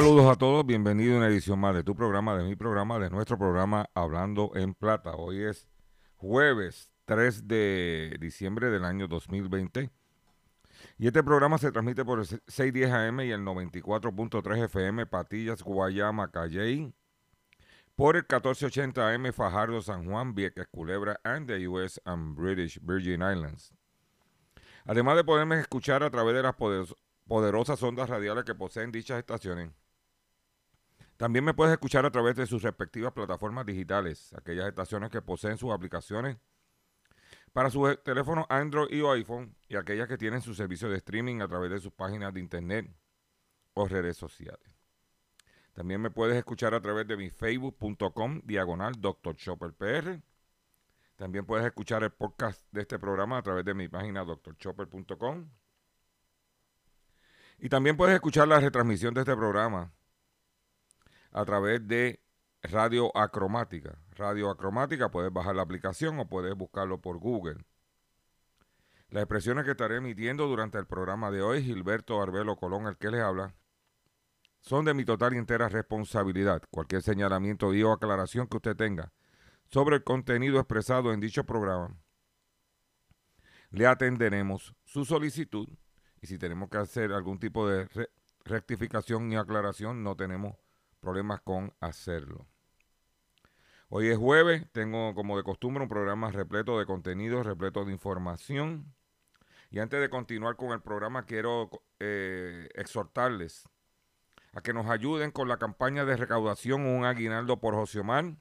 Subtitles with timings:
[0.00, 3.10] Saludos a todos, bienvenido a una edición más de tu programa, de mi programa, de
[3.10, 5.10] nuestro programa Hablando en Plata.
[5.10, 5.68] Hoy es
[6.16, 9.90] jueves 3 de diciembre del año 2020
[10.96, 16.30] y este programa se transmite por el 610 AM y el 94.3 FM Patillas, Guayama,
[16.30, 16.94] Calley,
[17.94, 23.20] por el 1480 AM Fajardo, San Juan, Vieques, Culebra and the US and British Virgin
[23.20, 23.74] Islands.
[24.86, 26.96] Además de poderme escuchar a través de las poderos-
[27.28, 29.70] poderosas ondas radiales que poseen dichas estaciones,
[31.20, 35.58] también me puedes escuchar a través de sus respectivas plataformas digitales, aquellas estaciones que poseen
[35.58, 36.38] sus aplicaciones
[37.52, 40.96] para sus eh, teléfonos Android y o iPhone y aquellas que tienen su servicio de
[40.96, 42.90] streaming a través de sus páginas de internet
[43.74, 44.66] o redes sociales.
[45.74, 49.36] También me puedes escuchar a través de mi facebook.com diagonal Dr.
[49.36, 50.22] Chopper PR.
[51.16, 55.50] También puedes escuchar el podcast de este programa a través de mi página drchopper.com.
[57.58, 59.92] Y también puedes escuchar la retransmisión de este programa
[61.32, 62.20] a través de
[62.62, 63.98] Radio Acromática.
[64.10, 67.64] Radio Acromática, puedes bajar la aplicación o puedes buscarlo por Google.
[69.08, 73.10] Las expresiones que estaré emitiendo durante el programa de hoy, Gilberto Arbelo Colón, el que
[73.10, 73.54] les habla,
[74.60, 76.62] son de mi total y entera responsabilidad.
[76.70, 79.12] Cualquier señalamiento y o aclaración que usted tenga
[79.70, 81.96] sobre el contenido expresado en dicho programa,
[83.70, 85.68] le atenderemos su solicitud
[86.20, 88.10] y si tenemos que hacer algún tipo de re-
[88.44, 90.56] rectificación y aclaración, no tenemos
[91.00, 92.46] problemas con hacerlo.
[93.88, 98.94] Hoy es jueves, tengo como de costumbre un programa repleto de contenido, repleto de información.
[99.70, 103.68] Y antes de continuar con el programa, quiero eh, exhortarles
[104.52, 108.36] a que nos ayuden con la campaña de recaudación Un Aguinaldo por José Omar.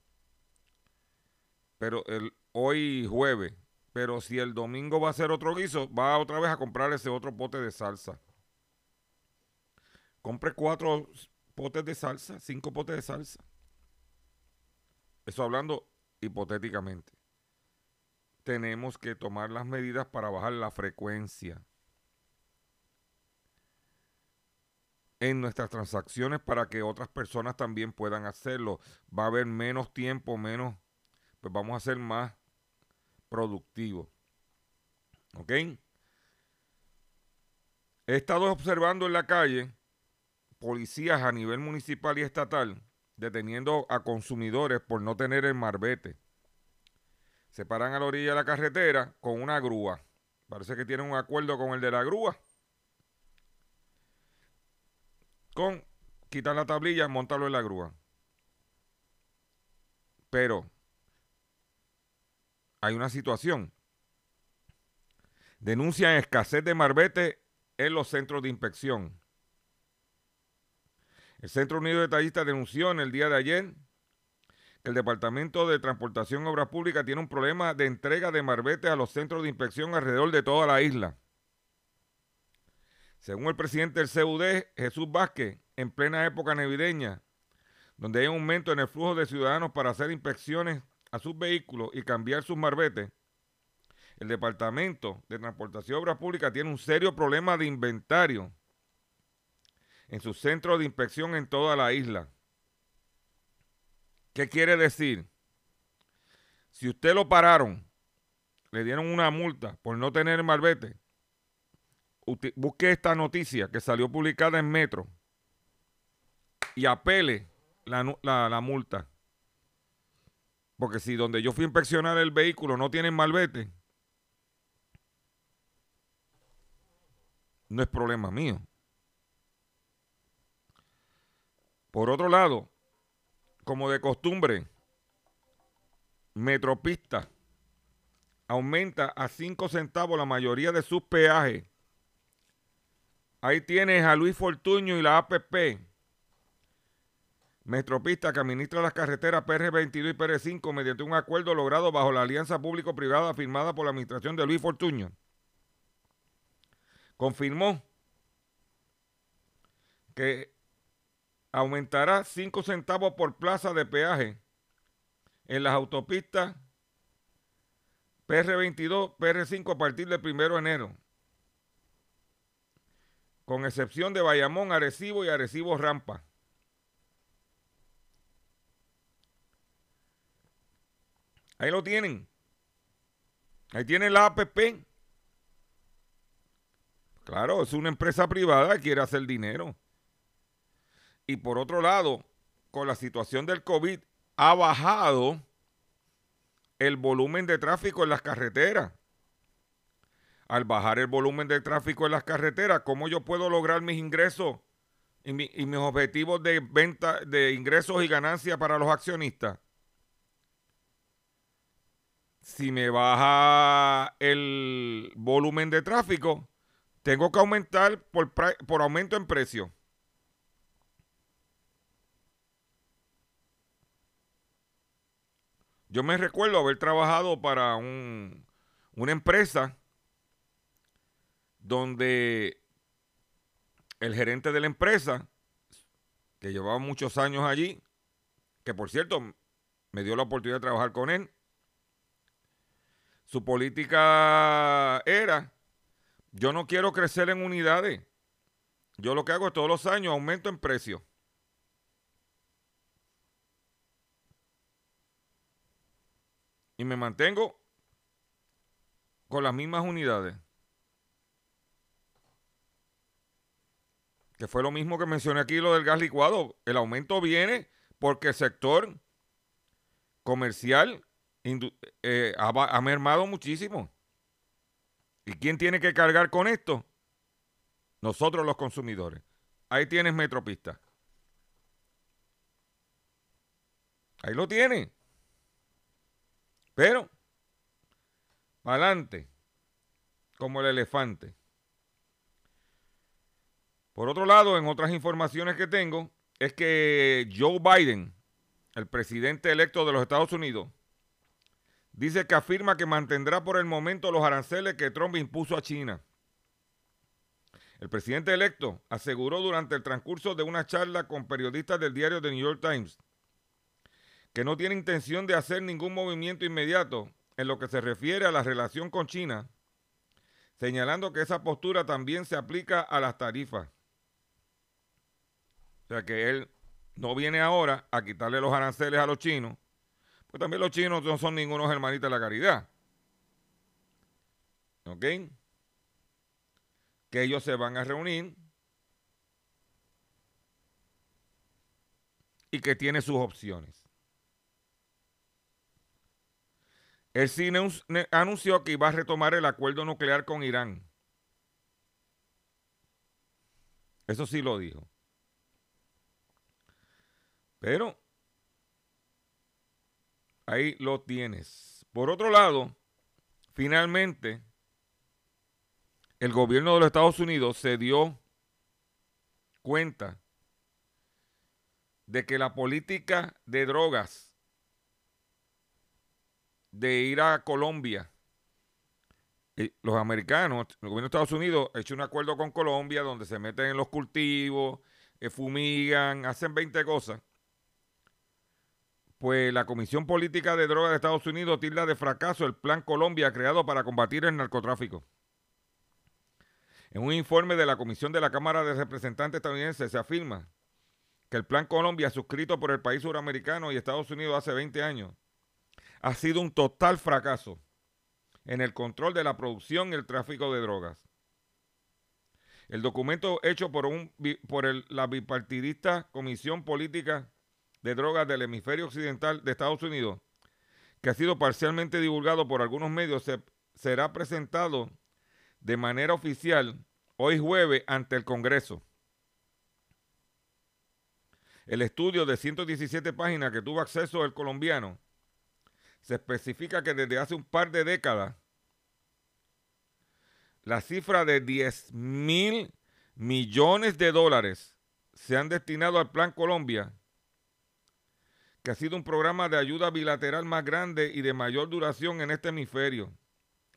[1.78, 3.54] Pero el, hoy jueves,
[3.94, 7.10] pero si el domingo va a hacer otro guiso, va otra vez a comprar ese
[7.10, 8.20] otro pote de salsa.
[10.24, 11.08] Compre cuatro
[11.54, 13.44] potes de salsa, cinco potes de salsa.
[15.28, 15.88] Eso hablando
[16.22, 17.14] hipotéticamente.
[18.44, 21.64] Tenemos que tomar las medidas para bajar la frecuencia
[25.20, 28.80] en nuestras transacciones para que otras personas también puedan hacerlo.
[29.18, 30.76] Va a haber menos tiempo, menos,
[31.42, 32.34] pues vamos a ser más
[33.30, 34.08] productivos.
[35.36, 35.52] ¿Ok?
[38.10, 39.74] He estado observando en la calle
[40.60, 42.82] policías a nivel municipal y estatal
[43.18, 46.18] deteniendo a consumidores por no tener el marbete.
[47.50, 50.02] Se paran a la orilla de la carretera con una grúa.
[50.48, 52.38] Parece que tienen un acuerdo con el de la grúa.
[55.58, 55.84] Con
[56.30, 57.92] quitar la tablilla, montarlo en la grúa.
[60.30, 60.70] Pero
[62.80, 63.74] hay una situación.
[65.58, 67.42] Denuncian escasez de marbete
[67.78, 69.20] en los centros de inspección.
[71.40, 73.74] El Centro Unido de Tallistas denunció en el día de ayer
[74.84, 78.92] que el Departamento de Transportación y Obras Públicas tiene un problema de entrega de marbetes
[78.92, 81.18] a los centros de inspección alrededor de toda la isla.
[83.20, 87.22] Según el presidente del CUD, Jesús Vázquez, en plena época navideña,
[87.98, 90.82] donde hay un aumento en el flujo de ciudadanos para hacer inspecciones
[91.12, 93.12] a sus vehículos y cambiar sus marbetes,
[94.18, 98.52] el Departamento de Transportación y Obras Públicas tiene un serio problema de inventario
[100.08, 102.30] en sus centros de inspección en toda la isla.
[104.34, 105.28] ¿Qué quiere decir?
[106.70, 107.86] Si usted lo pararon,
[108.72, 111.00] le dieron una multa por no tener malvete, usted-
[112.56, 115.08] busque esta noticia que salió publicada en Metro
[116.76, 117.50] y apele
[117.86, 119.08] la, la multa.
[120.78, 123.72] Porque si donde yo fui a inspeccionar el vehículo no tienen malvete,
[127.70, 128.62] no es problema mío.
[131.92, 132.70] Por otro lado,
[133.64, 134.68] como de costumbre,
[136.36, 137.28] Metropista
[138.48, 141.66] aumenta a 5 centavos la mayoría de sus peajes.
[143.42, 145.80] Ahí tienes a Luis Fortuño y la APP.
[147.66, 152.60] Metropista que administra las carreteras PR22 y PR5 mediante un acuerdo logrado bajo la alianza
[152.62, 155.12] público-privada firmada por la administración de Luis Fortuño.
[157.18, 157.84] Confirmó
[160.16, 160.54] que
[161.52, 164.38] aumentará 5 centavos por plaza de peaje
[165.48, 166.56] en las autopistas
[168.28, 170.96] PR22, PR5 a partir del 1 de enero,
[173.48, 176.22] con excepción de Bayamón, Arecibo y Arecibo Rampa.
[181.58, 182.28] Ahí lo tienen.
[183.72, 184.86] Ahí tienen la APP.
[187.24, 189.78] Claro, es una empresa privada, quiere hacer dinero.
[191.26, 192.26] Y por otro lado,
[192.70, 194.02] con la situación del COVID,
[194.36, 195.42] ha bajado
[196.80, 198.92] el volumen de tráfico en las carreteras.
[200.50, 204.58] Al bajar el volumen de tráfico en las carreteras, ¿cómo yo puedo lograr mis ingresos
[205.24, 209.60] y, mi- y mis objetivos de venta, de ingresos y ganancias para los accionistas?
[212.42, 216.48] Si me baja el volumen de tráfico,
[217.04, 219.74] tengo que aumentar por, por aumento en precio.
[225.90, 228.46] Yo me recuerdo haber trabajado para un-
[228.96, 229.78] una empresa
[231.68, 232.62] donde
[234.00, 235.28] el gerente de la empresa,
[236.40, 237.84] que llevaba muchos años allí,
[238.64, 239.34] que por cierto
[239.92, 241.30] me dio la oportunidad de trabajar con él,
[243.26, 245.52] su política era,
[246.32, 248.02] yo no quiero crecer en unidades,
[248.96, 251.04] yo lo que hago todos los años aumento en precio.
[256.78, 257.60] Y me mantengo
[259.28, 260.36] con las mismas unidades.
[264.38, 266.58] Que fue lo mismo que mencioné aquí, lo del gas licuado.
[266.66, 269.00] El aumento viene porque el sector
[270.24, 271.04] comercial
[272.04, 273.92] eh, ha, mermado muchísimo.
[275.26, 276.86] ¿Y quién tiene que cargar con esto?
[278.02, 279.22] Nosotros los consumidores.
[279.70, 280.80] Ahí tienes Metropista.
[284.24, 284.90] Ahí lo tienes.
[286.76, 287.10] Pero,
[288.64, 289.30] adelante,
[290.38, 291.34] como el elefante.
[293.98, 298.14] Por otro lado, en otras informaciones que tengo, es que Joe Biden,
[298.76, 300.68] el presidente electo de los Estados Unidos,
[301.94, 306.00] dice que afirma que mantendrá por el momento los aranceles que Trump impuso a China.
[307.80, 312.30] El presidente electo aseguró durante el transcurso de una charla con periodistas del diario The
[312.30, 313.00] New York Times
[314.32, 318.32] que no tiene intención de hacer ningún movimiento inmediato en lo que se refiere a
[318.32, 319.50] la relación con China,
[320.60, 323.70] señalando que esa postura también se aplica a las tarifas.
[325.88, 326.50] O sea que él
[326.96, 329.58] no viene ahora a quitarle los aranceles a los chinos,
[330.28, 332.68] pues también los chinos no son ningunos hermanitos de la caridad.
[334.84, 335.06] ¿Ok?
[337.10, 338.36] Que ellos se van a reunir
[342.52, 343.86] y que tiene sus opciones.
[347.14, 347.66] El cine
[348.12, 350.84] anunció que iba a retomar el acuerdo nuclear con Irán.
[354.06, 354.90] Eso sí lo dijo.
[357.60, 357.98] Pero
[360.46, 361.86] ahí lo tienes.
[361.92, 362.76] Por otro lado,
[363.54, 364.42] finalmente,
[366.20, 368.20] el gobierno de los Estados Unidos se dio
[369.62, 370.18] cuenta
[372.06, 374.34] de que la política de drogas
[376.72, 378.10] de ir a Colombia,
[379.56, 383.26] eh, los americanos, el gobierno de Estados Unidos ha hecho un acuerdo con Colombia donde
[383.26, 384.80] se meten en los cultivos,
[385.20, 387.22] eh, fumigan, hacen 20 cosas.
[389.20, 393.34] Pues la Comisión Política de Drogas de Estados Unidos tilda de fracaso el Plan Colombia
[393.34, 395.04] creado para combatir el narcotráfico.
[396.92, 400.48] En un informe de la Comisión de la Cámara de Representantes estadounidense se afirma
[401.30, 405.16] que el Plan Colombia, suscrito por el país suramericano y Estados Unidos hace 20 años,
[406.02, 407.60] ha sido un total fracaso
[408.46, 411.04] en el control de la producción y el tráfico de drogas.
[412.70, 414.14] El documento hecho por, un,
[414.48, 417.32] por la bipartidista Comisión Política
[417.88, 420.20] de Drogas del Hemisferio Occidental de Estados Unidos,
[421.02, 423.42] que ha sido parcialmente divulgado por algunos medios, se-
[423.76, 424.90] será presentado
[425.62, 426.78] de manera oficial
[427.16, 428.84] hoy jueves ante el Congreso.
[431.66, 435.00] El estudio de 117 páginas que tuvo acceso el colombiano
[436.02, 438.36] se especifica que desde hace un par de décadas
[440.64, 442.74] la cifra de 10 mil
[443.16, 444.76] millones de dólares
[445.14, 446.94] se han destinado al Plan Colombia,
[448.68, 452.32] que ha sido un programa de ayuda bilateral más grande y de mayor duración en
[452.32, 453.18] este hemisferio.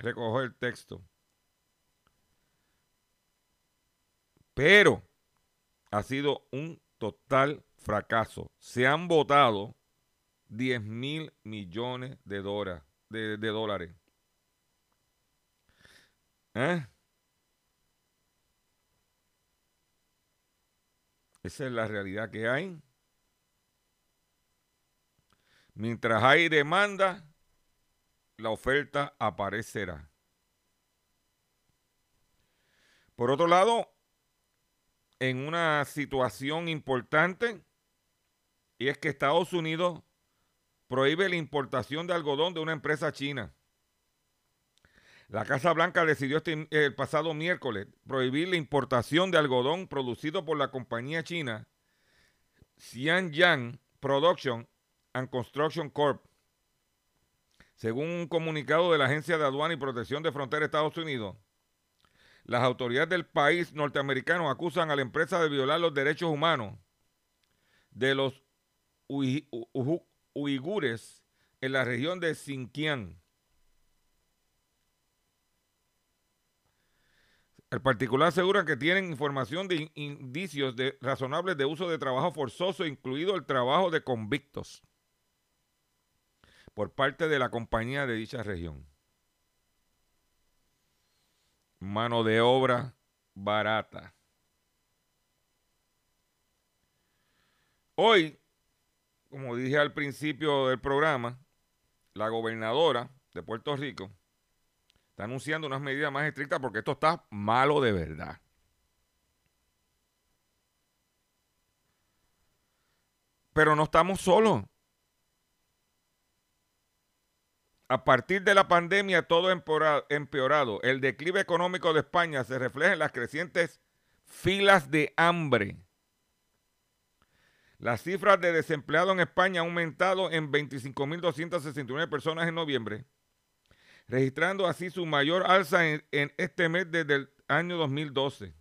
[0.01, 1.01] Recojo el texto.
[4.53, 5.01] Pero
[5.93, 8.51] ha sido un total fracaso.
[8.59, 9.77] Se han votado
[10.49, 12.43] 10 mil millones de,
[13.11, 13.95] de, de dólares.
[16.55, 16.85] ¿Eh?
[21.45, 22.77] Esa es la realidad que hay.
[25.81, 27.27] Mientras hay demanda,
[28.37, 30.11] la oferta aparecerá.
[33.17, 33.91] Por otro lado,
[35.21, 37.65] en una situación importante,
[38.77, 40.03] y es que Estados Unidos
[40.87, 43.55] prohíbe la importación de algodón de una empresa china.
[45.29, 50.59] La Casa Blanca decidió este- el pasado miércoles prohibir la importación de algodón producido por
[50.59, 51.67] la compañía china
[52.77, 54.69] Xianyang Production
[55.13, 56.25] and Construction Corp.
[57.77, 61.37] Según un comunicado de la Agencia de Aduana y Protección de Frontera de Estados Unidos,
[62.45, 66.79] las autoridades del país norteamericano acusan a la empresa de violar los derechos humanos
[67.91, 68.43] de los
[70.35, 71.25] uigures
[71.61, 73.21] en la región de Xinjiang.
[77.71, 82.85] El particular asegura que tienen información de in- indicios razonables de uso de trabajo forzoso,
[82.85, 84.83] incluido el trabajo de convictos,
[86.81, 88.87] por parte de la compañía de dicha región.
[91.79, 92.97] Mano de obra
[93.35, 94.15] barata.
[97.97, 98.41] Hoy,
[99.29, 101.39] como dije al principio del programa,
[102.15, 104.11] la gobernadora de Puerto Rico
[105.11, 108.41] está anunciando unas medidas más estrictas porque esto está malo de verdad.
[113.53, 114.65] Pero no estamos solos.
[117.91, 120.81] A partir de la pandemia todo empeorado.
[120.83, 123.81] El declive económico de España se refleja en las crecientes
[124.25, 125.77] filas de hambre.
[127.79, 133.07] Las cifras de desempleados en España han aumentado en 25.269 personas en noviembre,
[134.07, 138.55] registrando así su mayor alza en, en este mes desde el año 2012.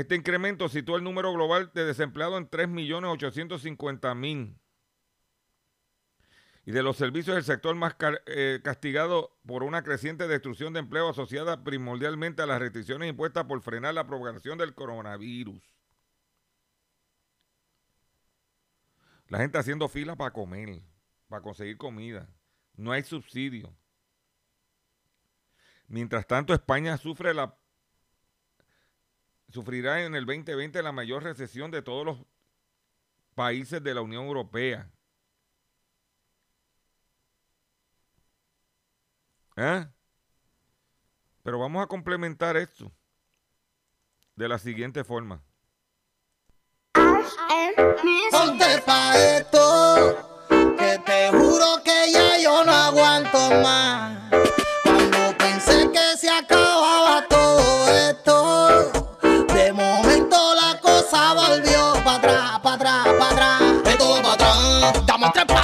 [0.00, 4.58] Este incremento situó el número global de desempleados en 3.850.000.
[6.64, 11.10] Y de los servicios, el sector más eh, castigado por una creciente destrucción de empleo
[11.10, 15.62] asociada primordialmente a las restricciones impuestas por frenar la propagación del coronavirus.
[19.28, 20.80] La gente haciendo fila para comer,
[21.28, 22.26] para conseguir comida.
[22.74, 23.76] No hay subsidio.
[25.88, 27.59] Mientras tanto, España sufre la
[29.50, 32.18] sufrirá en el 2020 la mayor recesión de todos los
[33.34, 34.90] países de la Unión Europea.
[39.56, 39.86] ¿Eh?
[41.42, 42.90] Pero vamos a complementar esto
[44.36, 45.42] de la siguiente forma.
[49.12, 54.39] Esto, que te juro que ya yo no aguanto más.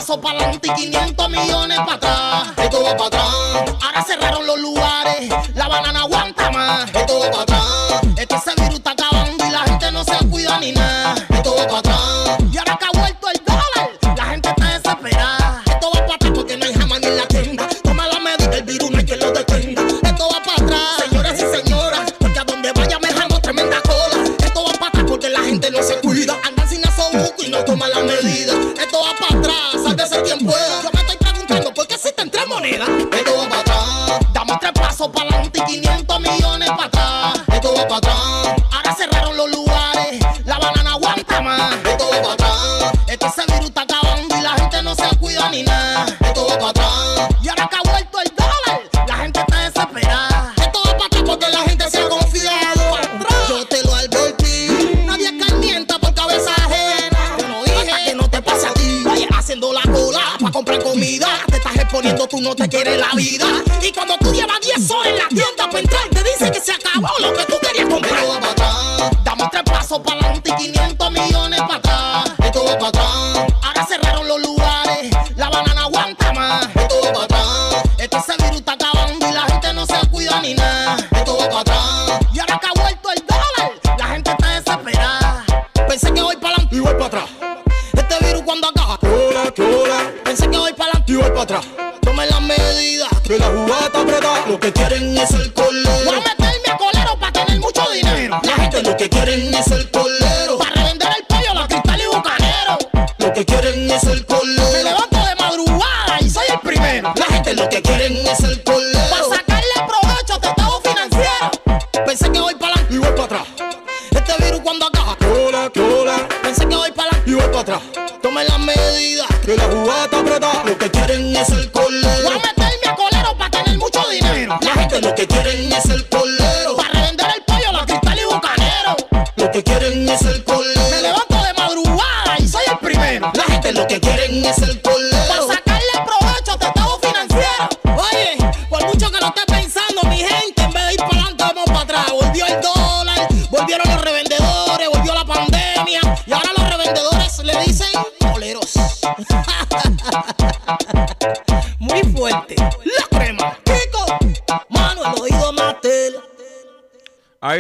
[0.07, 2.49] Pasos para adelante y 500 millones para atrás.
[2.59, 6.95] Esto va para atrás, ahora cerraron los lugares, la banana aguanta más.
[6.95, 10.59] Esto va para atrás, este ese virus está acabando y la gente no se cuida
[10.61, 11.15] ni nada.
[30.25, 32.89] Yo me estoy preguntando por qué existen tres monedas.
[32.89, 37.41] Esto va para atrás, damos tres pasos para adelante y 500 millones para atrás.
[37.53, 38.56] Esto va para atrás,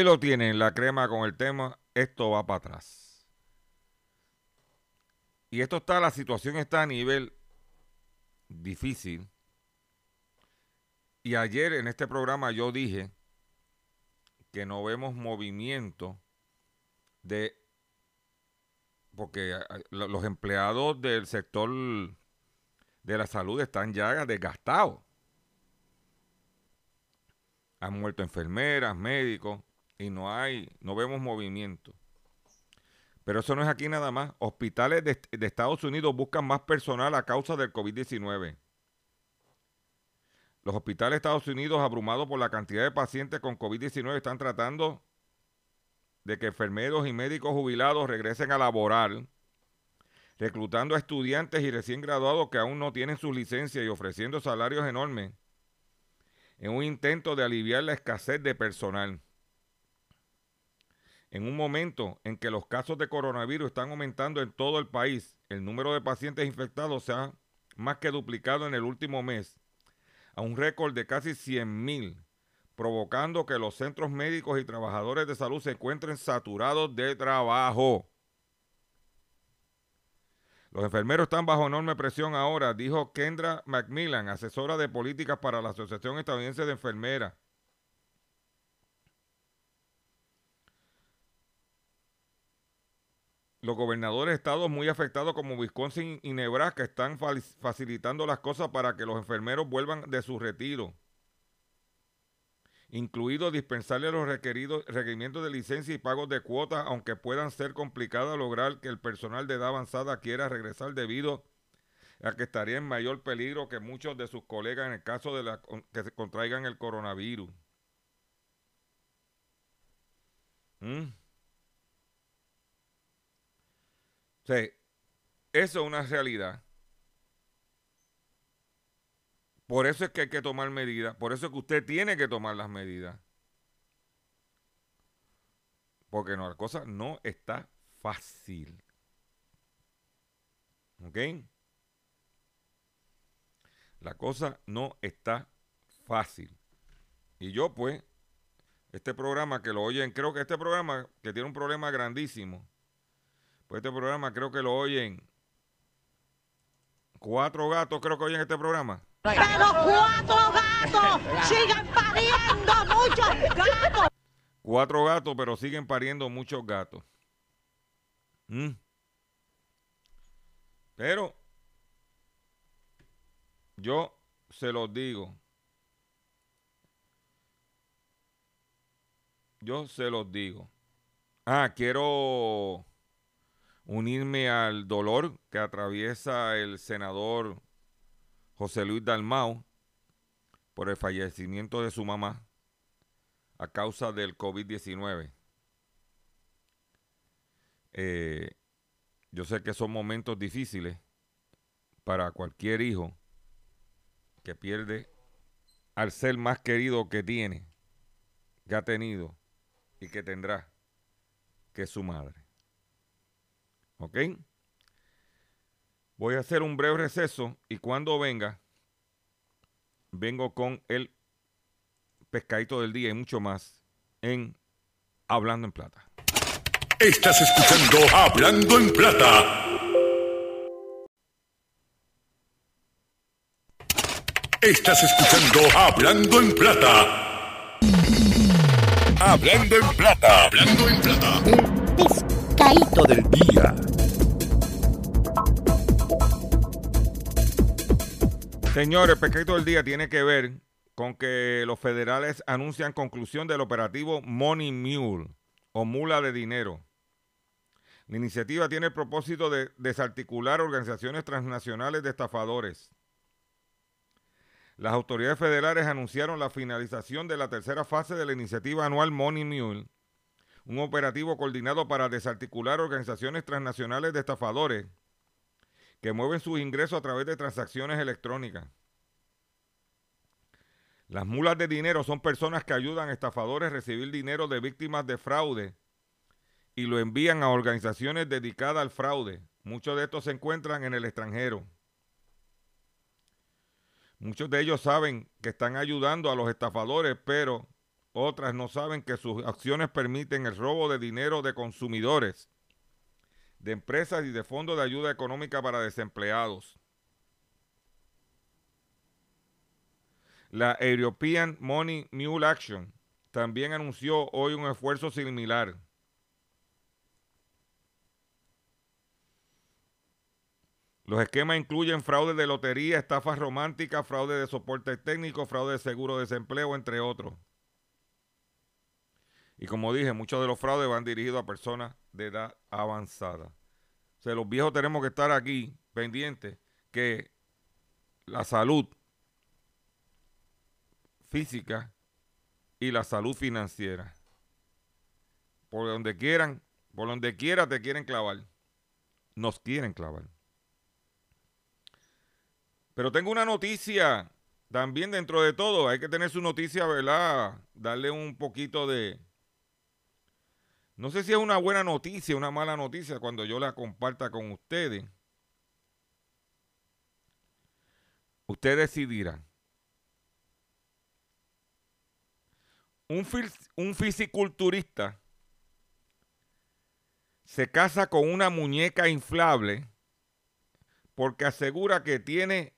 [0.06, 3.26] lo tienen, la crema con el tema, esto va para atrás.
[5.50, 7.32] Y esto está, la situación está a nivel
[8.48, 9.28] difícil.
[11.22, 13.10] Y ayer en este programa yo dije
[14.52, 16.20] que no vemos movimiento
[17.22, 17.56] de
[19.14, 21.70] porque a- lo- los empleados del sector
[23.02, 25.00] de la salud están ya desgastados.
[27.80, 29.62] Han muerto enfermeras, médicos
[29.98, 31.92] y no hay, no vemos movimiento.
[33.24, 34.32] Pero eso no es aquí nada más.
[34.38, 38.56] Hospitales de, de Estados Unidos buscan más personal a causa del COVID-19.
[40.62, 45.02] Los hospitales de Estados Unidos, abrumados por la cantidad de pacientes con COVID-19, están tratando
[46.24, 49.26] de que enfermeros y médicos jubilados regresen a laborar,
[50.38, 54.86] reclutando a estudiantes y recién graduados que aún no tienen sus licencias y ofreciendo salarios
[54.86, 55.32] enormes
[56.58, 59.20] en un intento de aliviar la escasez de personal.
[61.36, 65.36] En un momento en que los casos de coronavirus están aumentando en todo el país,
[65.50, 67.34] el número de pacientes infectados se ha
[67.76, 69.60] más que duplicado en el último mes,
[70.34, 72.24] a un récord de casi 100.000,
[72.74, 78.08] provocando que los centros médicos y trabajadores de salud se encuentren saturados de trabajo.
[80.70, 85.68] Los enfermeros están bajo enorme presión ahora, dijo Kendra Macmillan, asesora de políticas para la
[85.68, 87.34] Asociación Estadounidense de Enfermeras.
[93.66, 98.94] Los gobernadores de estados muy afectados como Wisconsin y Nebraska están facilitando las cosas para
[98.94, 100.94] que los enfermeros vuelvan de su retiro,
[102.90, 108.38] incluido dispensarle los requeridos, requerimientos de licencia y pagos de cuotas, aunque puedan ser complicados
[108.38, 111.42] lograr que el personal de edad avanzada quiera regresar debido
[112.22, 115.42] a que estaría en mayor peligro que muchos de sus colegas en el caso de
[115.42, 115.60] la,
[115.92, 117.50] que se contraigan el coronavirus.
[120.78, 121.25] ¿Mm?
[124.46, 124.60] O sea,
[125.52, 126.62] eso es una realidad.
[129.66, 131.16] Por eso es que hay que tomar medidas.
[131.16, 133.18] Por eso es que usted tiene que tomar las medidas.
[136.10, 137.68] Porque no, la cosa no está
[138.00, 138.84] fácil.
[141.04, 141.18] ¿Ok?
[143.98, 145.48] La cosa no está
[146.06, 146.56] fácil.
[147.40, 148.00] Y yo, pues,
[148.92, 152.64] este programa que lo oyen, creo que este programa que tiene un problema grandísimo.
[153.68, 155.20] Pues este programa creo que lo oyen
[157.18, 159.02] cuatro gatos, creo que oyen este programa.
[159.22, 164.08] Pero cuatro gatos siguen pariendo muchos gatos.
[164.62, 167.02] Cuatro gatos, pero siguen pariendo muchos gatos.
[168.48, 168.70] Mm.
[170.94, 171.36] Pero
[173.76, 174.16] yo
[174.50, 175.34] se los digo.
[179.60, 180.70] Yo se los digo.
[181.44, 182.86] Ah, quiero
[183.86, 187.62] unirme al dolor que atraviesa el senador
[188.54, 189.64] José Luis Dalmau
[190.74, 192.44] por el fallecimiento de su mamá
[193.58, 195.32] a causa del COVID-19.
[197.94, 198.50] Eh,
[199.30, 200.98] yo sé que son momentos difíciles
[202.04, 203.16] para cualquier hijo
[204.42, 205.08] que pierde
[205.94, 207.66] al ser más querido que tiene,
[208.68, 209.34] que ha tenido
[210.00, 210.68] y que tendrá,
[211.72, 212.45] que es su madre.
[213.98, 214.18] ¿Ok?
[216.16, 218.60] Voy a hacer un breve receso y cuando venga,
[220.10, 221.12] vengo con el
[222.30, 223.82] pescadito del día y mucho más
[224.22, 224.56] en
[225.28, 226.08] Hablando en Plata.
[226.98, 229.62] Estás escuchando Hablando en Plata.
[234.62, 237.78] Estás escuchando Hablando en Plata.
[239.20, 240.44] Hablando en Plata.
[240.46, 241.42] Hablando en Plata.
[241.96, 243.85] Pescadito del día.
[248.76, 250.60] Señores, el pescadito del día tiene que ver
[250.94, 255.34] con que los federales anuncian conclusión del operativo Money Mule
[255.72, 256.84] o mula de dinero.
[258.06, 262.90] La iniciativa tiene el propósito de desarticular organizaciones transnacionales de estafadores.
[264.76, 269.46] Las autoridades federales anunciaron la finalización de la tercera fase de la iniciativa anual Money
[269.46, 269.86] Mule,
[270.66, 274.84] un operativo coordinado para desarticular organizaciones transnacionales de estafadores
[276.00, 278.66] que mueven sus ingresos a través de transacciones electrónicas.
[281.08, 285.06] Las mulas de dinero son personas que ayudan a estafadores a recibir dinero de víctimas
[285.06, 285.74] de fraude
[286.74, 289.40] y lo envían a organizaciones dedicadas al fraude.
[289.62, 291.66] Muchos de estos se encuentran en el extranjero.
[294.18, 297.68] Muchos de ellos saben que están ayudando a los estafadores, pero
[298.12, 302.48] otras no saben que sus acciones permiten el robo de dinero de consumidores,
[303.66, 306.78] de empresas y de fondos de ayuda económica para desempleados.
[310.50, 312.94] La European Money Mule Action
[313.32, 315.76] también anunció hoy un esfuerzo similar.
[321.04, 326.14] Los esquemas incluyen fraude de lotería, estafas románticas, fraude de soporte técnico, fraude de seguro
[326.14, 327.34] de desempleo, entre otros.
[329.58, 333.55] Y como dije, muchos de los fraudes van dirigidos a personas de edad avanzada.
[334.26, 336.58] Sea, los viejos tenemos que estar aquí pendientes
[336.90, 337.30] que
[338.24, 338.84] la salud
[341.28, 341.92] física
[342.80, 344.16] y la salud financiera.
[345.70, 346.60] Por donde quieran,
[346.92, 348.44] por donde quiera te quieren clavar.
[349.36, 350.24] Nos quieren clavar.
[352.94, 354.28] Pero tengo una noticia
[354.72, 355.88] también dentro de todo.
[355.88, 357.60] Hay que tener su noticia, ¿verdad?
[357.74, 359.20] Darle un poquito de...
[360.96, 364.50] No sé si es una buena noticia, una mala noticia cuando yo la comparta con
[364.50, 365.04] ustedes.
[368.46, 369.42] Usted decidirá.
[373.08, 373.26] Un,
[373.76, 375.20] un fisiculturista
[377.44, 379.86] se casa con una muñeca inflable
[381.14, 382.74] porque asegura que tiene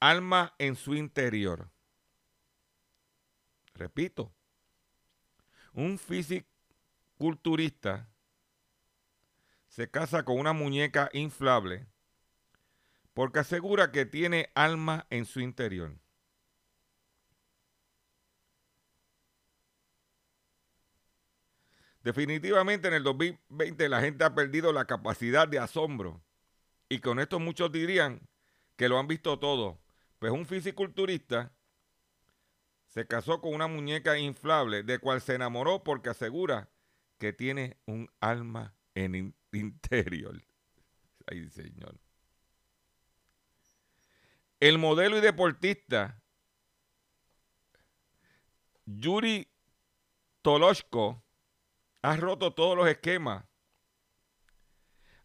[0.00, 1.70] alma en su interior.
[3.74, 4.32] Repito,
[5.74, 6.55] un fisiculturista
[9.68, 11.86] se casa con una muñeca inflable
[13.14, 15.96] porque asegura que tiene alma en su interior.
[22.02, 26.22] Definitivamente en el 2020 la gente ha perdido la capacidad de asombro
[26.88, 28.20] y con esto muchos dirían
[28.76, 29.80] que lo han visto todo,
[30.18, 31.52] pues un fisiculturista
[32.86, 36.68] se casó con una muñeca inflable de cual se enamoró porque asegura
[37.18, 40.42] que tiene un alma en interior.
[41.26, 41.98] Ay, señor.
[44.60, 46.22] El modelo y deportista
[48.86, 49.48] Yuri
[50.42, 51.22] Toloshko
[52.02, 53.44] ha roto todos los esquemas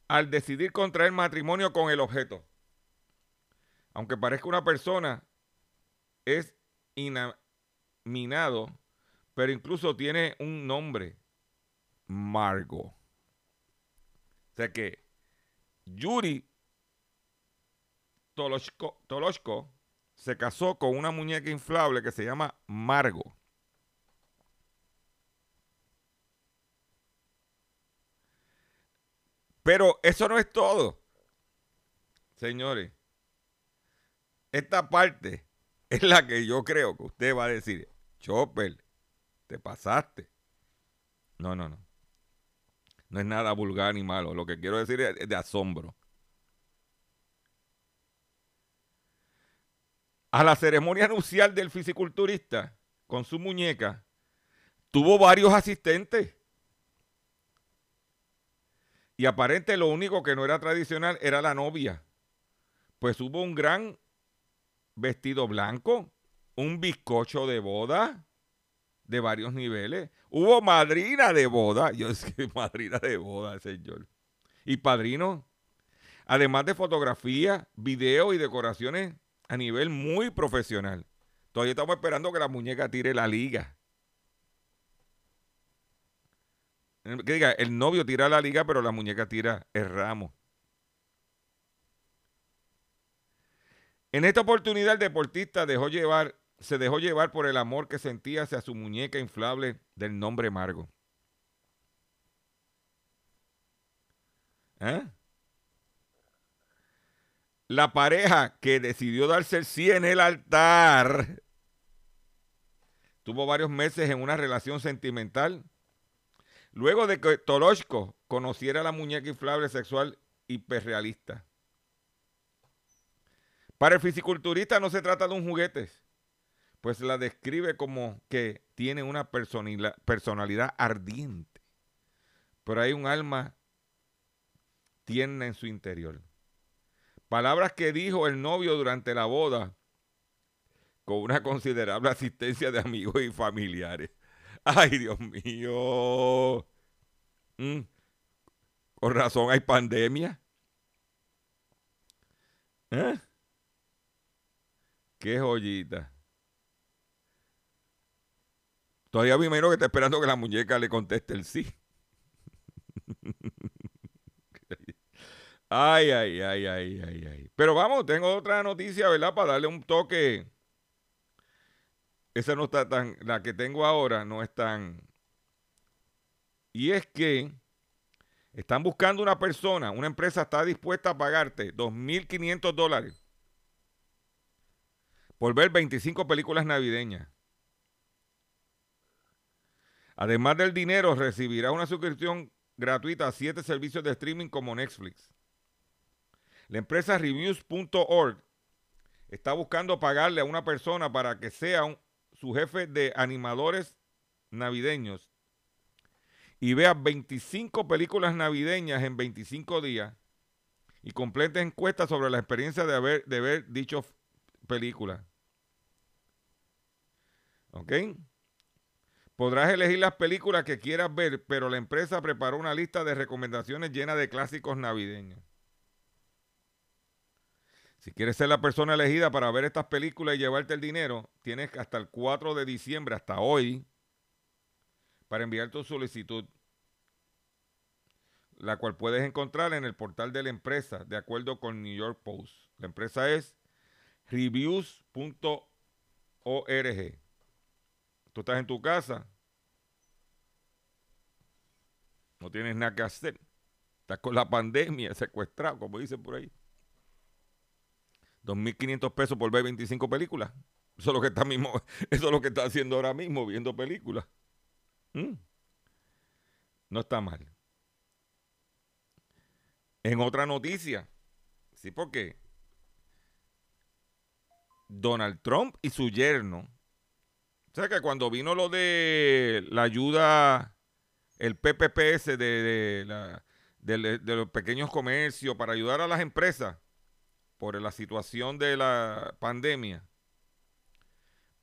[0.07, 2.43] al decidir contraer matrimonio con el objeto
[3.93, 5.23] aunque parezca una persona,
[6.25, 6.55] es
[6.95, 8.67] inaminado,
[9.33, 11.17] pero incluso tiene un nombre,
[12.11, 12.81] Margo.
[12.81, 15.01] O sea que
[15.85, 16.45] Yuri
[18.33, 19.71] Toloshko,
[20.15, 23.37] se casó con una muñeca inflable que se llama Margo.
[29.63, 31.01] Pero eso no es todo.
[32.35, 32.91] Señores,
[34.51, 35.47] esta parte
[35.89, 38.83] es la que yo creo que usted va a decir, Chopper,
[39.47, 40.29] te pasaste.
[41.37, 41.90] No, no, no.
[43.11, 44.33] No es nada vulgar ni malo.
[44.33, 45.95] Lo que quiero decir es de asombro.
[50.31, 52.73] A la ceremonia anuncial del fisiculturista
[53.07, 54.05] con su muñeca,
[54.91, 56.37] tuvo varios asistentes.
[59.17, 62.05] Y aparente lo único que no era tradicional era la novia.
[62.97, 63.99] Pues hubo un gran
[64.95, 66.13] vestido blanco,
[66.55, 68.25] un bizcocho de boda
[69.11, 70.09] de varios niveles.
[70.29, 71.91] Hubo madrina de boda.
[71.91, 74.07] Yo es que madrina de boda, señor.
[74.65, 75.45] Y padrino.
[76.25, 79.13] Además de fotografía, video y decoraciones
[79.49, 81.05] a nivel muy profesional.
[81.51, 83.75] Todavía estamos esperando que la muñeca tire la liga.
[87.03, 90.33] Que diga, el novio tira la liga, pero la muñeca tira el ramo.
[94.13, 98.43] En esta oportunidad el deportista dejó llevar, se dejó llevar por el amor que sentía
[98.43, 100.87] hacia su muñeca inflable del nombre Margo.
[104.79, 105.03] ¿Eh?
[107.67, 111.41] La pareja que decidió darse el sí en el altar
[113.23, 115.63] tuvo varios meses en una relación sentimental.
[116.73, 121.45] Luego de que Toloshko conociera la muñeca inflable sexual hiperrealista.
[123.77, 125.89] Para el fisiculturista no se trata de un juguete,
[126.81, 131.61] pues la describe como que tiene una personalidad ardiente,
[132.63, 133.55] pero hay un alma
[135.05, 136.21] tierna en su interior.
[137.29, 139.75] Palabras que dijo el novio durante la boda
[141.05, 144.09] con una considerable asistencia de amigos y familiares.
[144.63, 146.65] Ay, Dios mío.
[147.57, 147.81] Mm.
[148.95, 150.41] Con razón hay pandemia.
[152.91, 153.19] ¿Eh?
[155.19, 156.11] Qué joyita.
[159.11, 161.67] Todavía me imagino que está esperando que la muñeca le conteste el sí.
[165.69, 167.51] Ay, ay, ay, ay, ay, ay.
[167.55, 169.33] Pero vamos, tengo otra noticia, ¿verdad?
[169.33, 170.45] Para darle un toque.
[172.33, 173.17] Esa no está tan.
[173.21, 175.01] La que tengo ahora no es tan.
[176.73, 177.51] Y es que
[178.53, 183.25] están buscando una persona, una empresa está dispuesta a pagarte 2.500 dólares
[185.37, 187.27] por ver 25 películas navideñas.
[190.21, 195.33] Además del dinero, recibirá una suscripción gratuita a siete servicios de streaming como Netflix.
[196.67, 198.37] La empresa reviews.org
[199.29, 201.81] está buscando pagarle a una persona para que sea
[202.33, 203.95] su jefe de animadores
[204.51, 205.27] navideños
[206.59, 210.13] y vea 25 películas navideñas en 25 días
[211.01, 214.05] y complete encuestas sobre la experiencia de haber, de ver dicho
[214.67, 215.19] películas.
[217.71, 217.91] ¿Ok?
[219.41, 223.91] Podrás elegir las películas que quieras ver, pero la empresa preparó una lista de recomendaciones
[223.91, 225.39] llena de clásicos navideños.
[227.97, 231.75] Si quieres ser la persona elegida para ver estas películas y llevarte el dinero, tienes
[231.75, 233.83] hasta el 4 de diciembre, hasta hoy,
[235.27, 236.45] para enviar tu solicitud,
[238.57, 242.19] la cual puedes encontrar en el portal de la empresa, de acuerdo con New York
[242.21, 242.53] Post.
[242.77, 243.55] La empresa es
[244.27, 245.65] reviews.org.
[248.33, 249.27] Tú estás en tu casa,
[252.41, 253.39] no tienes nada que hacer,
[254.01, 256.51] estás con la pandemia, secuestrado, como dicen por ahí.
[258.43, 260.51] 2.500 pesos por ver 25 películas.
[260.97, 261.71] Eso es lo que está mismo,
[262.09, 264.27] eso es lo que está haciendo ahora mismo, viendo películas.
[265.13, 265.33] ¿Mm?
[266.89, 267.47] No está mal.
[270.03, 271.07] En otra noticia,
[271.73, 272.35] sí, porque
[274.89, 276.67] Donald Trump y su yerno
[277.71, 280.75] o sea que cuando vino lo de la ayuda,
[281.41, 283.03] el PPPS de,
[283.79, 286.77] de, los pequeños comercios para ayudar a las empresas
[287.57, 290.05] por la situación de la pandemia,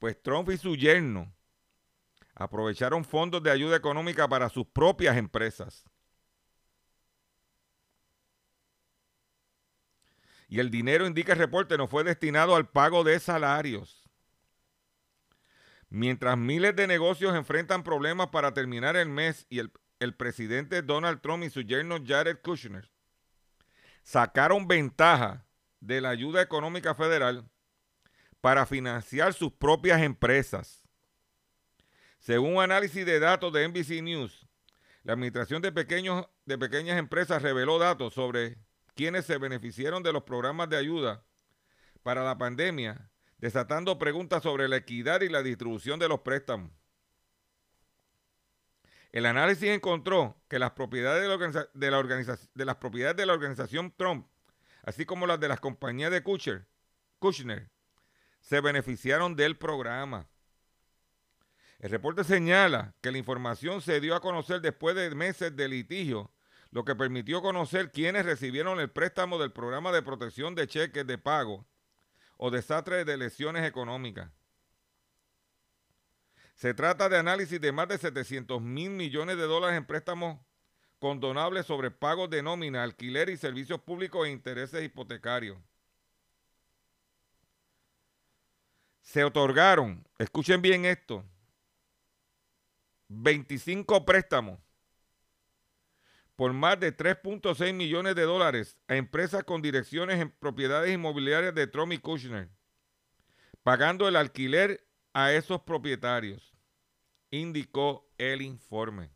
[0.01, 1.33] pues Trump y su yerno
[2.35, 5.85] aprovecharon fondos de ayuda económica para sus propias empresas.
[10.49, 14.08] Y el dinero, indica el reporte, no fue destinado al pago de salarios
[15.91, 21.45] Mientras miles de negocios enfrentan problemas para terminar el mes y el, presidente Donald Trump
[21.45, 22.91] y su yerno Jared Kushner
[24.03, 25.45] sacaron ventaja
[25.81, 27.49] de la ayuda económica federal
[28.41, 30.83] para financiar sus propias empresas.
[32.19, 34.47] Según un análisis de datos de NBC News,
[35.03, 38.59] la Administración de, pequeños, de Pequeñas Empresas reveló datos sobre
[38.95, 41.25] quienes se beneficiaron de los programas de ayuda
[42.03, 43.08] para la pandemia
[43.39, 46.71] desatando preguntas sobre la equidad y la distribución de los préstamos.
[49.11, 51.23] El análisis encontró que las propiedades
[51.73, 51.99] de la,
[53.33, 54.27] organización Trump,
[54.83, 56.67] así como las de las compañías de Kushner,
[57.19, 57.71] Kushner,
[58.41, 60.29] se beneficiaron del programa.
[61.79, 66.33] El reporte señala que la información se dio a conocer después de meses de litigio,
[66.71, 71.17] lo que permitió conocer quiénes recibieron el préstamo del programa de protección de cheques de
[71.17, 71.67] pago
[72.39, 74.31] o desastres de lesiones económicas.
[76.55, 80.41] Se trata de análisis de más de 700 mil millones de dólares en préstamos
[80.99, 85.59] condonables sobre pagos de nómina, alquiler y servicios públicos e intereses hipotecarios.
[89.03, 91.25] Se otorgaron, escuchen bien esto,
[93.09, 94.59] 25 préstamos
[96.39, 101.67] por más de 3.6 millones de dólares a empresas con direcciones en propiedades inmobiliarias de
[101.67, 102.49] Trump y Kushner,
[103.65, 106.55] pagando el alquiler a esos propietarios,
[107.33, 109.11] indicó el informe.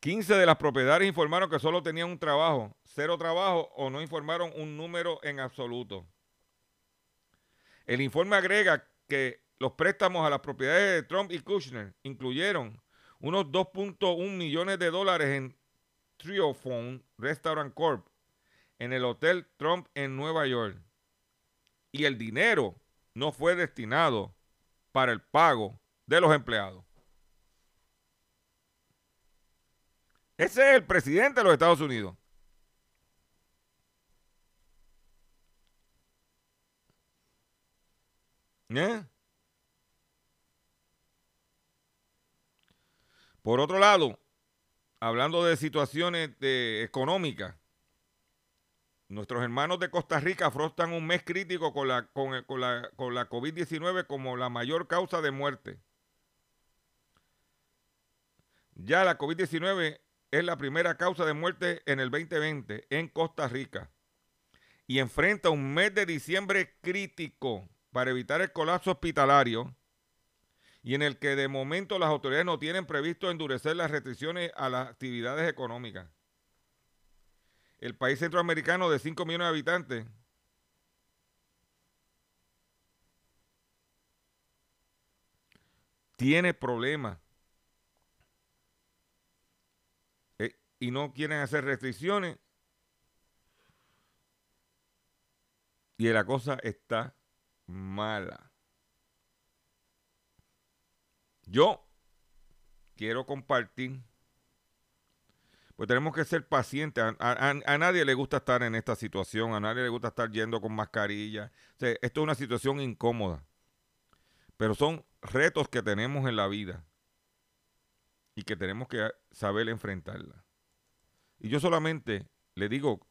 [0.00, 4.50] 15 de las propiedades informaron que solo tenían un trabajo, cero trabajo o no informaron
[4.56, 6.06] un número en absoluto.
[7.84, 12.80] El informe agrega que los préstamos a las propiedades de Trump y Kushner incluyeron
[13.20, 15.56] unos 2.1 millones de dólares en
[16.16, 18.06] Triophone Restaurant Corp.
[18.78, 20.78] en el Hotel Trump en Nueva York.
[21.92, 22.76] Y el dinero
[23.14, 24.34] no fue destinado
[24.92, 26.84] para el pago de los empleados.
[30.38, 32.14] Ese es el presidente de los Estados Unidos.
[38.68, 39.04] ¿Eh?
[43.46, 44.18] Por otro lado,
[44.98, 47.54] hablando de situaciones económicas,
[49.06, 53.28] nuestros hermanos de Costa Rica afrontan un mes crítico con la, con la, con la
[53.28, 55.78] COVID-19 como la mayor causa de muerte.
[58.74, 60.00] Ya la COVID-19
[60.32, 63.92] es la primera causa de muerte en el 2020 en Costa Rica
[64.88, 69.72] y enfrenta un mes de diciembre crítico para evitar el colapso hospitalario
[70.86, 74.68] y en el que de momento las autoridades no tienen previsto endurecer las restricciones a
[74.68, 76.08] las actividades económicas.
[77.78, 80.06] El país centroamericano de 5 millones de habitantes
[86.14, 87.18] tiene problemas
[90.38, 92.38] eh, y no quieren hacer restricciones
[95.98, 97.16] y la cosa está
[97.66, 98.52] mala.
[101.46, 101.86] Yo
[102.96, 104.02] quiero compartir,
[105.76, 107.04] pues tenemos que ser pacientes.
[107.18, 110.74] A, nadie le gusta estar en esta situación, a nadie le gusta estar yendo con
[110.74, 111.52] mascarilla.
[111.78, 113.44] Esto es una situación incómoda,
[114.56, 116.84] pero son retos que tenemos en la vida
[118.34, 120.44] y que tenemos que saber enfrentarla.
[121.38, 123.06] Y yo solamente le digo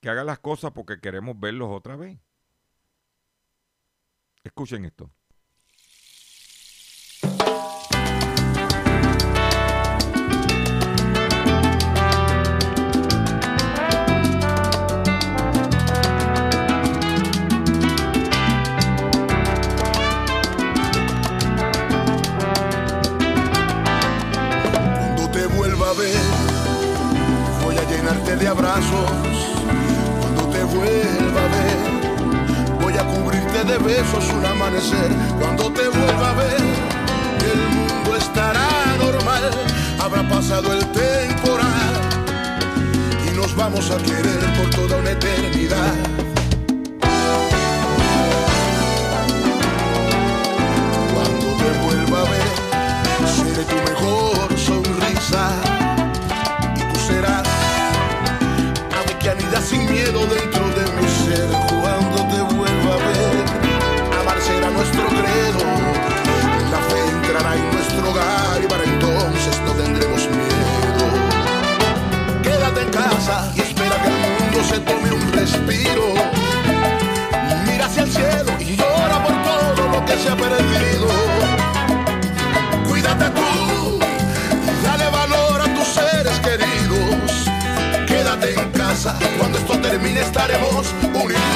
[0.00, 2.18] que haga las cosas porque queremos verlos otra vez.
[4.44, 5.10] Escuchen esto.
[28.54, 29.10] Abrazos.
[30.20, 35.10] Cuando te vuelva a ver, voy a cubrirte de besos un amanecer.
[35.40, 36.62] Cuando te vuelva a ver,
[37.52, 39.50] el mundo estará normal.
[39.98, 41.94] Habrá pasado el temporal
[43.26, 45.94] y nos vamos a querer por toda una eternidad.
[51.12, 52.52] Cuando te vuelva a ver,
[53.36, 55.83] seré tu mejor sonrisa
[59.24, 61.48] que anida sin miedo dentro de mi ser
[61.80, 64.20] cuando te vuelva a ver.
[64.20, 65.64] Amar será nuestro credo
[66.70, 71.04] la fe entrará en nuestro hogar y para entonces no tendremos miedo.
[72.42, 76.04] Quédate en casa y espera que el mundo se tome un respiro.
[77.66, 81.33] Mira hacia el cielo y llora por todo lo que se ha perdido
[89.38, 91.53] cuando esto termine estaremos unidos.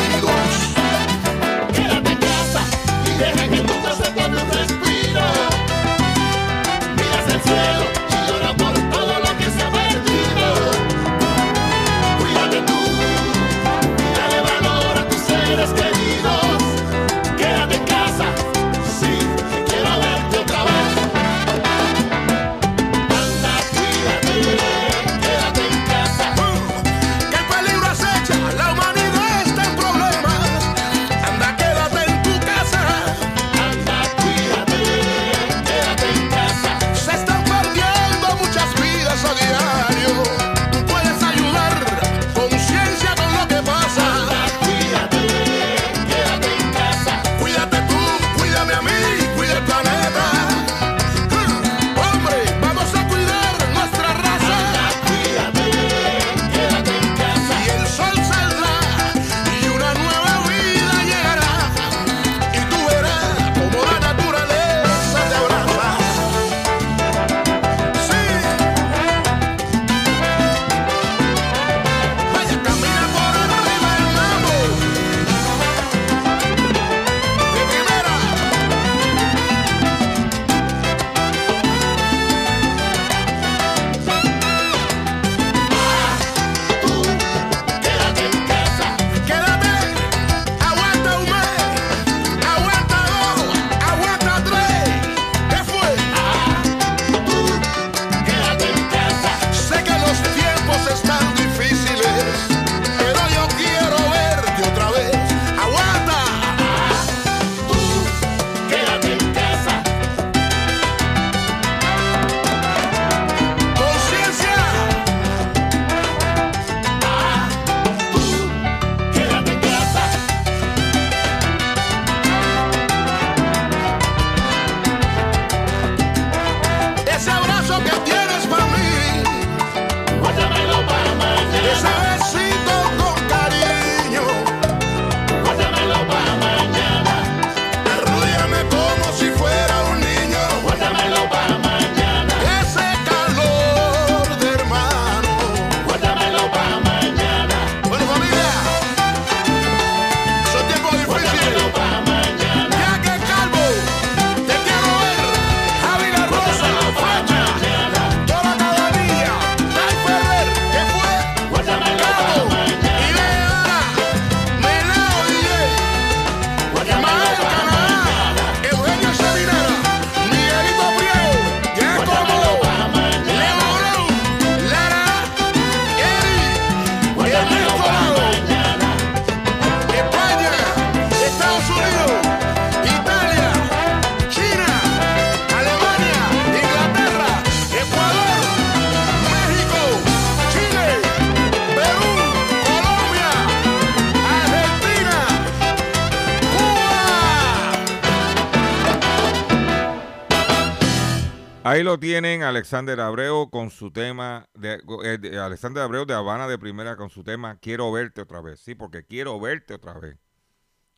[202.09, 206.97] Tienen Alexander Abreu con su tema, de, eh, de- Alexander Abreu de Habana de Primera
[206.97, 208.61] con su tema Quiero verte otra vez.
[208.61, 210.17] Sí, porque quiero verte otra vez.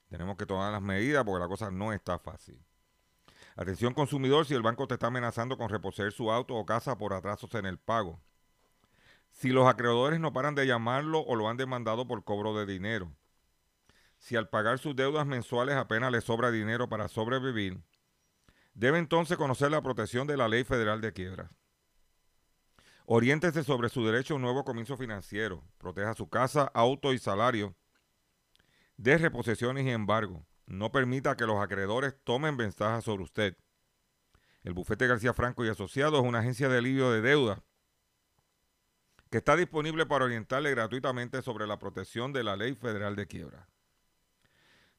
[0.09, 2.65] Tenemos que tomar las medidas porque la cosa no está fácil.
[3.57, 7.13] Atención consumidor, si el banco te está amenazando con reposeer su auto o casa por
[7.13, 8.21] atrasos en el pago.
[9.33, 13.13] Si los acreedores no paran de llamarlo o lo han demandado por cobro de dinero.
[14.21, 17.83] Si al pagar sus deudas mensuales apenas le sobra dinero para sobrevivir,
[18.81, 21.51] debe entonces conocer la protección de la Ley Federal de Quiebras.
[23.05, 25.62] Oriéntese sobre su derecho a un nuevo comienzo financiero.
[25.76, 27.76] Proteja su casa, auto y salario
[28.97, 30.47] de reposiciones y embargo.
[30.64, 33.57] No permita que los acreedores tomen ventaja sobre usted.
[34.62, 37.62] El bufete García Franco y Asociados es una agencia de alivio de deuda
[39.31, 43.70] que está disponible para orientarle gratuitamente sobre la protección de la Ley Federal de Quiebra.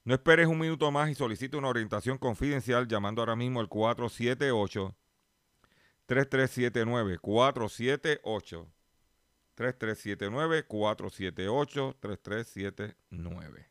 [0.04, 4.96] No esperes un minuto más y solicite una orientación confidencial llamando ahora mismo al 478
[6.08, 8.72] 3379 478
[9.56, 13.71] 3379 478 3379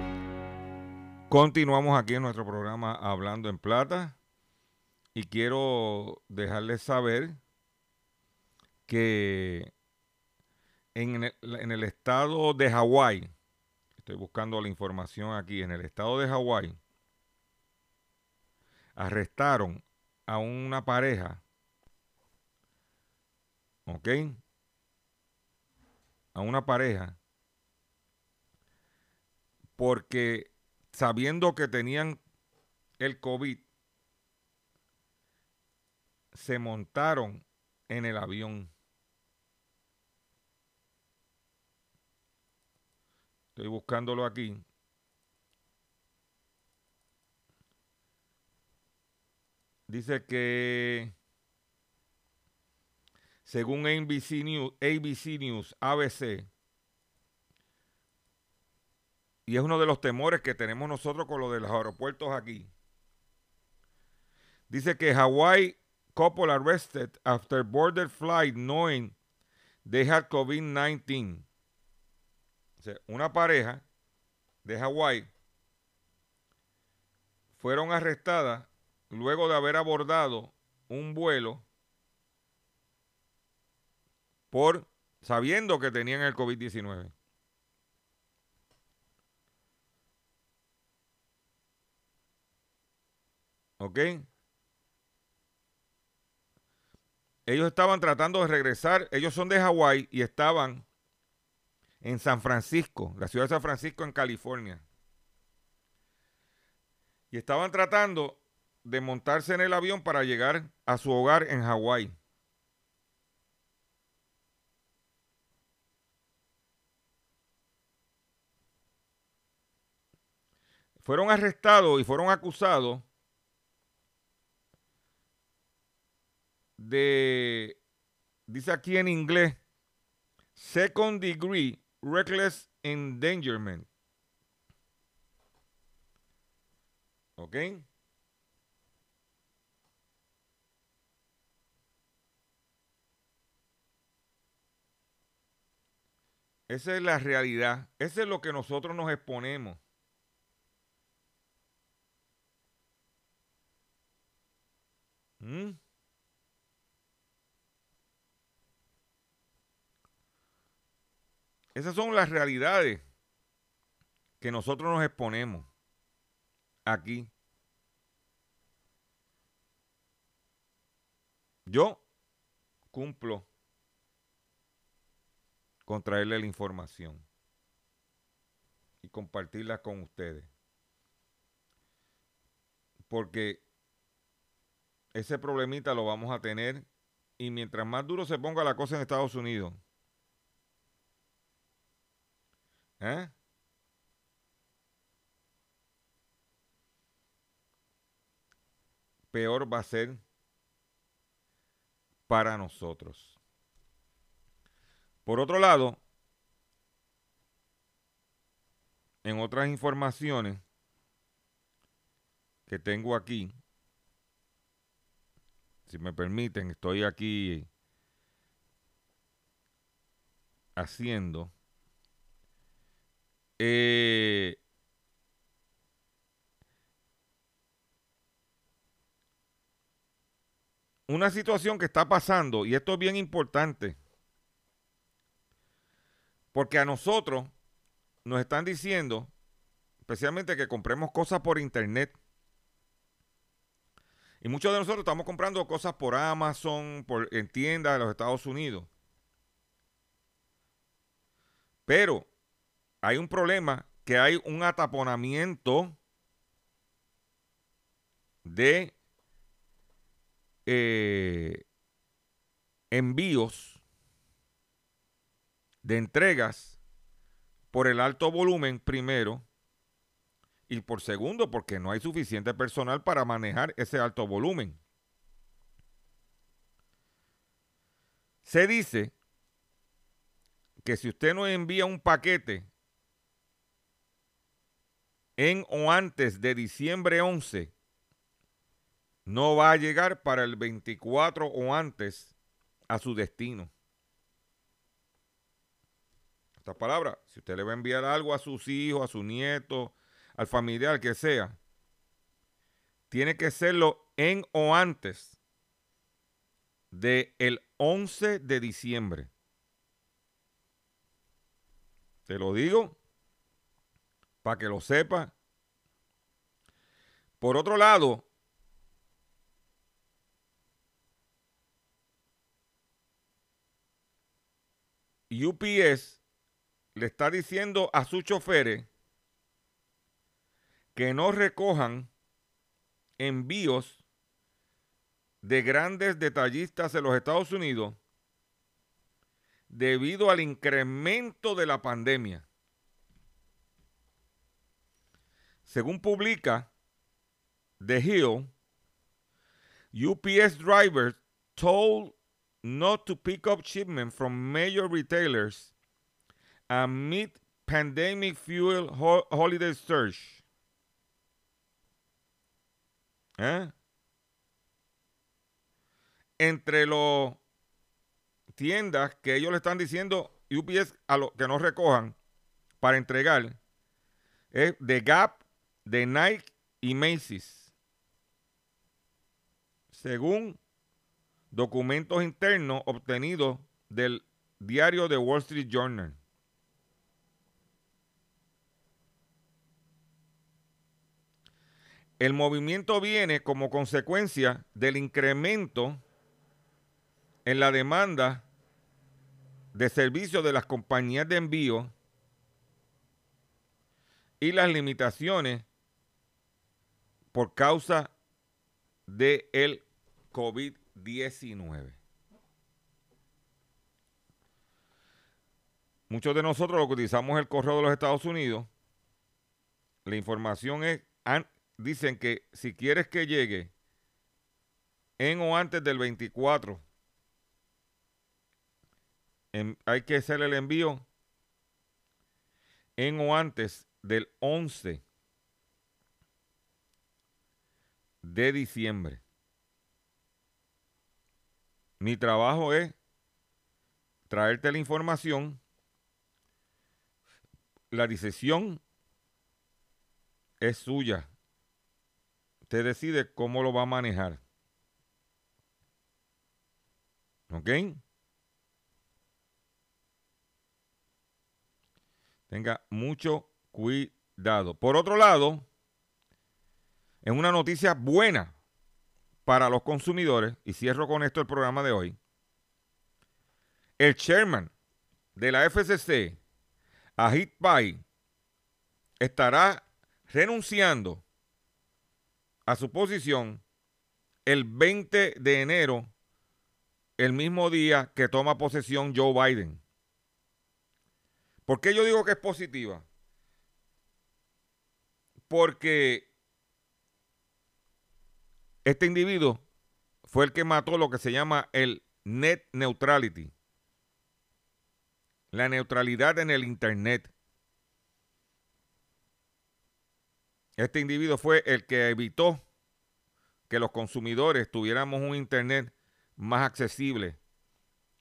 [1.31, 4.17] Continuamos aquí en nuestro programa Hablando en Plata
[5.13, 7.37] y quiero dejarles saber
[8.85, 9.71] que
[10.93, 13.29] en el, estado de Hawái,
[13.97, 16.77] estoy buscando la información aquí, en el estado de Hawái,
[18.95, 19.81] arrestaron
[20.25, 21.41] a una pareja,
[23.85, 24.09] ¿ok?
[26.33, 27.17] A una pareja
[29.77, 30.50] porque
[31.01, 32.19] sabiendo que tenían
[32.99, 33.57] el COVID,
[36.31, 37.43] se montaron
[37.87, 38.69] en el avión.
[43.47, 44.63] Estoy buscándolo aquí.
[49.87, 51.15] Dice que
[53.43, 56.45] según ABC News, ABC News, ABC,
[59.45, 62.69] y es uno de los temores que tenemos nosotros con lo de los aeropuertos aquí.
[64.69, 65.75] Dice que Hawaii
[66.13, 69.15] couple arrested after border flight knowing
[69.89, 71.43] they had COVID-19.
[72.79, 73.83] O sea, una pareja
[74.63, 75.27] de Hawái
[77.59, 78.67] fueron arrestadas
[79.09, 80.53] luego de haber abordado
[80.87, 81.63] un vuelo
[84.49, 84.87] por
[85.21, 87.11] sabiendo que tenían el COVID-19.
[93.81, 93.97] ¿Ok?
[97.47, 100.85] Ellos estaban tratando de regresar, ellos son de Hawái y estaban
[102.01, 104.79] en San Francisco, la ciudad de San Francisco en California.
[107.31, 108.39] Y estaban tratando
[108.83, 112.11] de montarse en el avión para llegar a su hogar en Hawái.
[120.99, 123.01] Fueron arrestados y fueron acusados
[126.89, 127.77] de,
[128.47, 129.55] dice aquí en inglés,
[130.53, 133.87] second degree reckless endangerment.
[137.35, 137.55] ¿Ok?
[146.67, 147.89] Esa es la realidad.
[147.99, 149.77] Ese es lo que nosotros nos exponemos.
[155.39, 155.80] ¿Mm?
[161.73, 163.01] Esas son las realidades
[164.39, 165.65] que nosotros nos exponemos
[166.83, 167.29] aquí.
[171.65, 172.03] Yo
[172.89, 173.45] cumplo
[175.85, 177.23] con traerle la información
[179.01, 180.43] y compartirla con ustedes.
[183.07, 183.63] Porque
[185.13, 186.85] ese problemita lo vamos a tener
[187.37, 189.73] y mientras más duro se ponga la cosa en Estados Unidos,
[193.01, 193.29] ¿eh?
[199.31, 200.17] peor va a ser
[202.27, 203.39] para nosotros.
[205.23, 205.97] Por otro lado,
[209.23, 210.59] en otras informaciones
[212.67, 213.53] que tengo aquí,
[215.87, 217.67] si me permiten, estoy aquí
[220.75, 221.51] haciendo.
[223.63, 224.57] Eh,
[231.05, 233.97] una situación que está pasando, y esto es bien importante,
[236.53, 237.47] porque a nosotros
[238.23, 239.31] nos están diciendo,
[239.99, 242.11] especialmente que compremos cosas por internet.
[244.39, 248.47] Y muchos de nosotros estamos comprando cosas por Amazon, por, en tiendas de los Estados
[248.47, 248.85] Unidos.
[251.85, 252.30] Pero
[253.01, 255.97] hay un problema que hay un ataponamiento
[258.43, 258.93] de
[260.65, 261.65] eh,
[262.89, 263.81] envíos
[265.81, 266.79] de entregas
[267.71, 269.43] por el alto volumen primero
[270.67, 274.79] y por segundo porque no hay suficiente personal para manejar ese alto volumen.
[278.43, 279.13] Se dice
[280.83, 282.70] que si usted no envía un paquete
[285.49, 287.73] en o antes de diciembre 11,
[289.25, 292.35] no va a llegar para el 24 o antes
[292.87, 293.71] a su destino.
[296.55, 299.95] Esta palabra, si usted le va a enviar algo a sus hijos, a su nieto,
[300.35, 301.57] al familiar que sea,
[303.09, 305.39] tiene que serlo en o antes
[306.91, 309.31] de el 11 de diciembre.
[312.25, 313.00] Te lo digo
[314.41, 315.33] para que lo sepa.
[317.39, 318.25] Por otro lado,
[325.29, 326.21] UPS
[326.93, 328.85] le está diciendo a sus choferes
[330.93, 332.09] que no recojan
[333.17, 334.03] envíos
[335.41, 337.95] de grandes detallistas en los Estados Unidos
[339.69, 342.47] debido al incremento de la pandemia.
[345.71, 346.69] Según publica
[347.79, 348.45] The Hill,
[349.93, 351.13] UPS drivers
[351.55, 352.11] told
[352.61, 355.71] not to pick up shipment from major retailers
[356.69, 357.31] amid
[357.65, 360.43] pandemic fuel ho holiday surge.
[363.37, 363.71] ¿Eh?
[366.37, 367.35] Entre los
[368.55, 372.13] tiendas que ellos le están diciendo UPS a lo que no recojan
[372.81, 373.57] para entregar
[374.51, 375.40] es de Gap,
[375.91, 376.45] de Nike
[376.79, 377.73] y Macy's.
[379.91, 380.57] Según
[381.51, 384.23] documentos internos obtenidos del
[384.57, 386.15] diario The Wall Street Journal.
[392.19, 396.01] El movimiento viene como consecuencia del incremento
[397.43, 398.45] en la demanda
[399.73, 401.91] de servicios de las compañías de envío
[404.39, 405.65] y las limitaciones
[407.31, 408.11] por causa
[409.05, 409.83] del el
[410.33, 411.93] COVID-19.
[416.09, 418.65] Muchos de nosotros lo que utilizamos el correo de los Estados Unidos,
[420.03, 421.01] la información es,
[421.77, 423.71] dicen que si quieres que llegue
[425.17, 426.81] en o antes del 24,
[429.85, 431.05] hay que hacer el envío
[432.97, 435.01] en o antes del 11
[438.21, 439.21] de diciembre.
[441.99, 442.93] Mi trabajo es
[444.27, 445.61] traerte la información,
[447.89, 448.81] la decisión
[450.59, 451.29] es suya.
[452.61, 454.39] Usted decide cómo lo va a manejar.
[457.49, 457.69] ¿Ok?
[462.47, 464.73] Tenga mucho cuidado.
[464.73, 465.65] Por otro lado,
[467.21, 468.53] es una noticia buena
[469.45, 472.17] para los consumidores, y cierro con esto el programa de hoy.
[473.97, 474.71] El chairman
[475.35, 476.37] de la FCC,
[477.15, 478.03] Ajit Pai,
[479.19, 479.83] estará
[480.31, 481.23] renunciando
[482.65, 483.61] a su posición
[484.45, 486.09] el 20 de enero,
[487.17, 489.79] el mismo día que toma posesión Joe Biden.
[491.65, 493.03] ¿Por qué yo digo que es positiva?
[495.47, 496.30] Porque
[498.83, 499.59] este individuo
[500.25, 503.53] fue el que mató lo que se llama el net neutrality.
[505.51, 507.33] La neutralidad en el Internet.
[510.77, 512.65] Este individuo fue el que evitó
[513.67, 515.93] que los consumidores tuviéramos un Internet
[516.35, 517.37] más accesible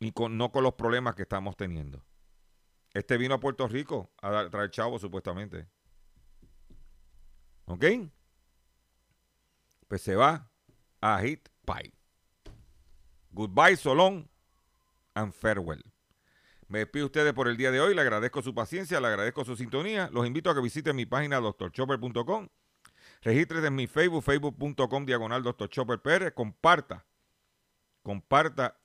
[0.00, 2.04] y con, no con los problemas que estamos teniendo.
[2.92, 5.68] Este vino a Puerto Rico a traer chavo, supuestamente.
[7.66, 7.84] ¿Ok?
[9.86, 10.49] Pues se va
[11.00, 11.92] a Hit Pie.
[13.32, 14.28] Goodbye, so long
[15.14, 15.82] and farewell.
[16.68, 17.94] Me despido de ustedes por el día de hoy.
[17.94, 20.08] Le agradezco su paciencia, le agradezco su sintonía.
[20.12, 22.48] Los invito a que visiten mi página drchopper.com.
[23.22, 25.68] Regístrese en mi Facebook, facebook.com diagonal Dr.
[25.68, 26.32] Chopper PR.
[26.32, 27.04] Comparta,
[28.02, 28.78] comparta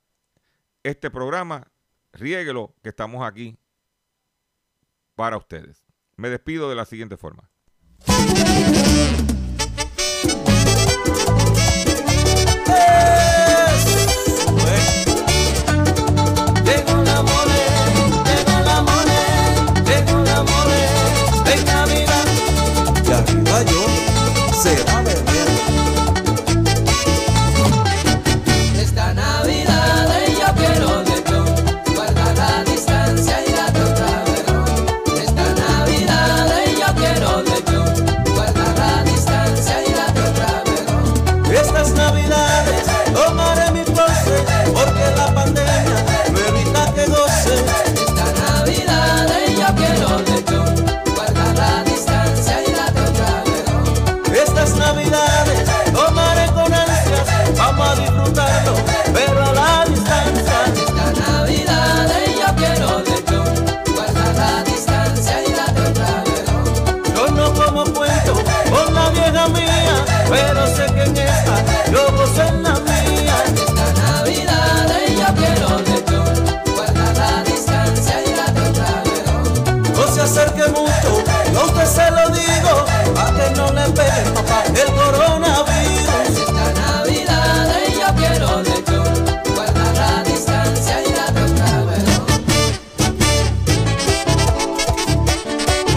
[0.84, 1.72] este programa.
[2.12, 3.58] Riéguelo, que estamos aquí
[5.16, 5.86] para ustedes.
[6.16, 7.50] Me despido de la siguiente forma.
[24.66, 25.04] Será